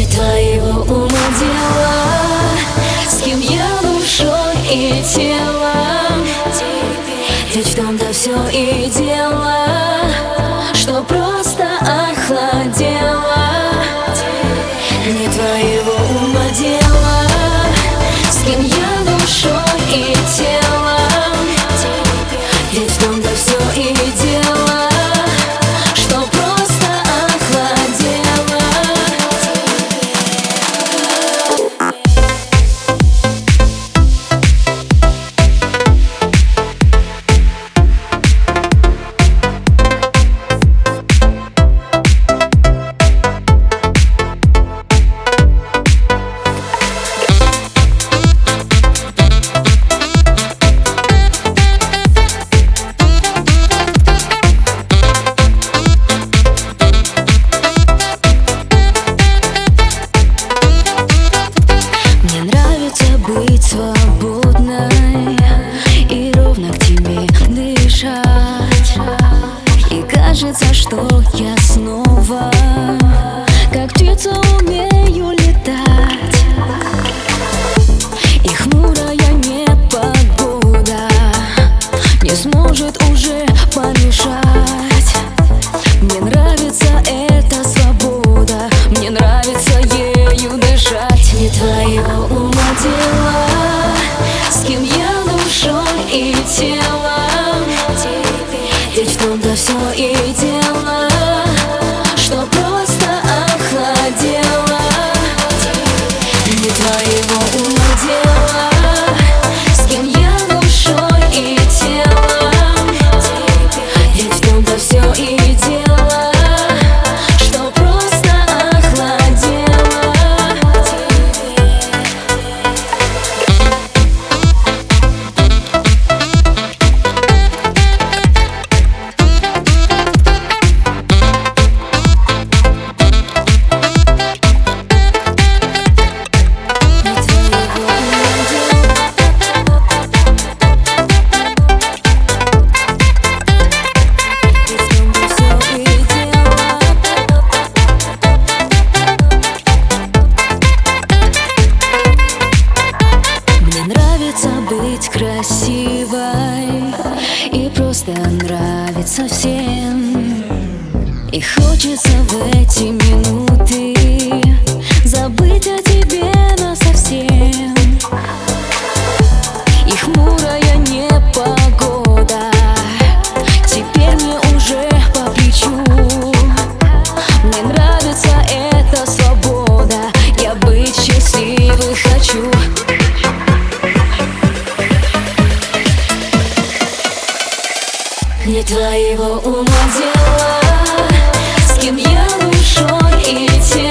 Не 0.00 0.06
твоего 0.06 0.80
ума 0.80 1.26
дела 1.38 1.92
С 3.06 3.20
кем 3.22 3.38
я 3.38 3.68
душой 3.82 4.56
и 4.72 5.04
телом 5.04 6.26
Ведь 7.54 7.66
в 7.66 7.76
том-то 7.76 8.10
все 8.10 8.34
и 8.50 8.88
дело 8.88 9.58
Что 10.72 11.02
просто 11.02 11.49
быть 63.40 63.62
свободной 63.62 65.38
И 66.10 66.32
ровно 66.36 66.72
к 66.72 66.78
тебе 66.80 67.26
дышать. 67.48 68.18
И 69.90 70.02
кажется, 70.02 70.72
что 70.74 71.22
я 71.34 71.56
снова 71.58 72.50
Как 73.72 73.92
птица 73.92 74.30
умею 74.60 75.30
летать. 75.30 76.36
И 78.44 78.48
хмурая 78.48 79.32
непогода 79.32 81.08
Не 82.22 82.34
сможет 82.34 83.02
уже 83.10 83.46
помешать. 83.74 85.14
Мне 86.02 86.20
нравится 86.20 86.86
эта 87.06 87.64
свобода 87.64 88.68
Мне 88.90 89.10
нравится 89.10 89.78
ею 89.96 90.58
дышать. 90.58 91.32
Не 91.34 92.00
ума 92.00 92.49
дела 92.74 93.94
С 94.50 94.64
кем 94.64 94.82
я 94.82 95.20
душой 95.24 95.82
и 96.12 96.34
телом. 96.56 97.64
Ведь 98.96 99.10
в 99.10 99.22
том-то 99.22 99.54
все 99.54 99.72
Просто 158.10 158.30
нравится 158.30 159.28
всем. 159.28 160.44
И 161.32 161.40
хочется 161.40 162.10
в 162.28 162.56
эти 162.56 162.84
минуты 162.84 163.99
Не 188.46 188.62
твоего 188.62 189.38
ума 189.44 189.64
дела 189.96 190.60
С 191.66 191.78
кем 191.78 191.96
я 191.96 192.26
душой 192.40 193.22
и 193.22 193.48
телом 193.60 193.89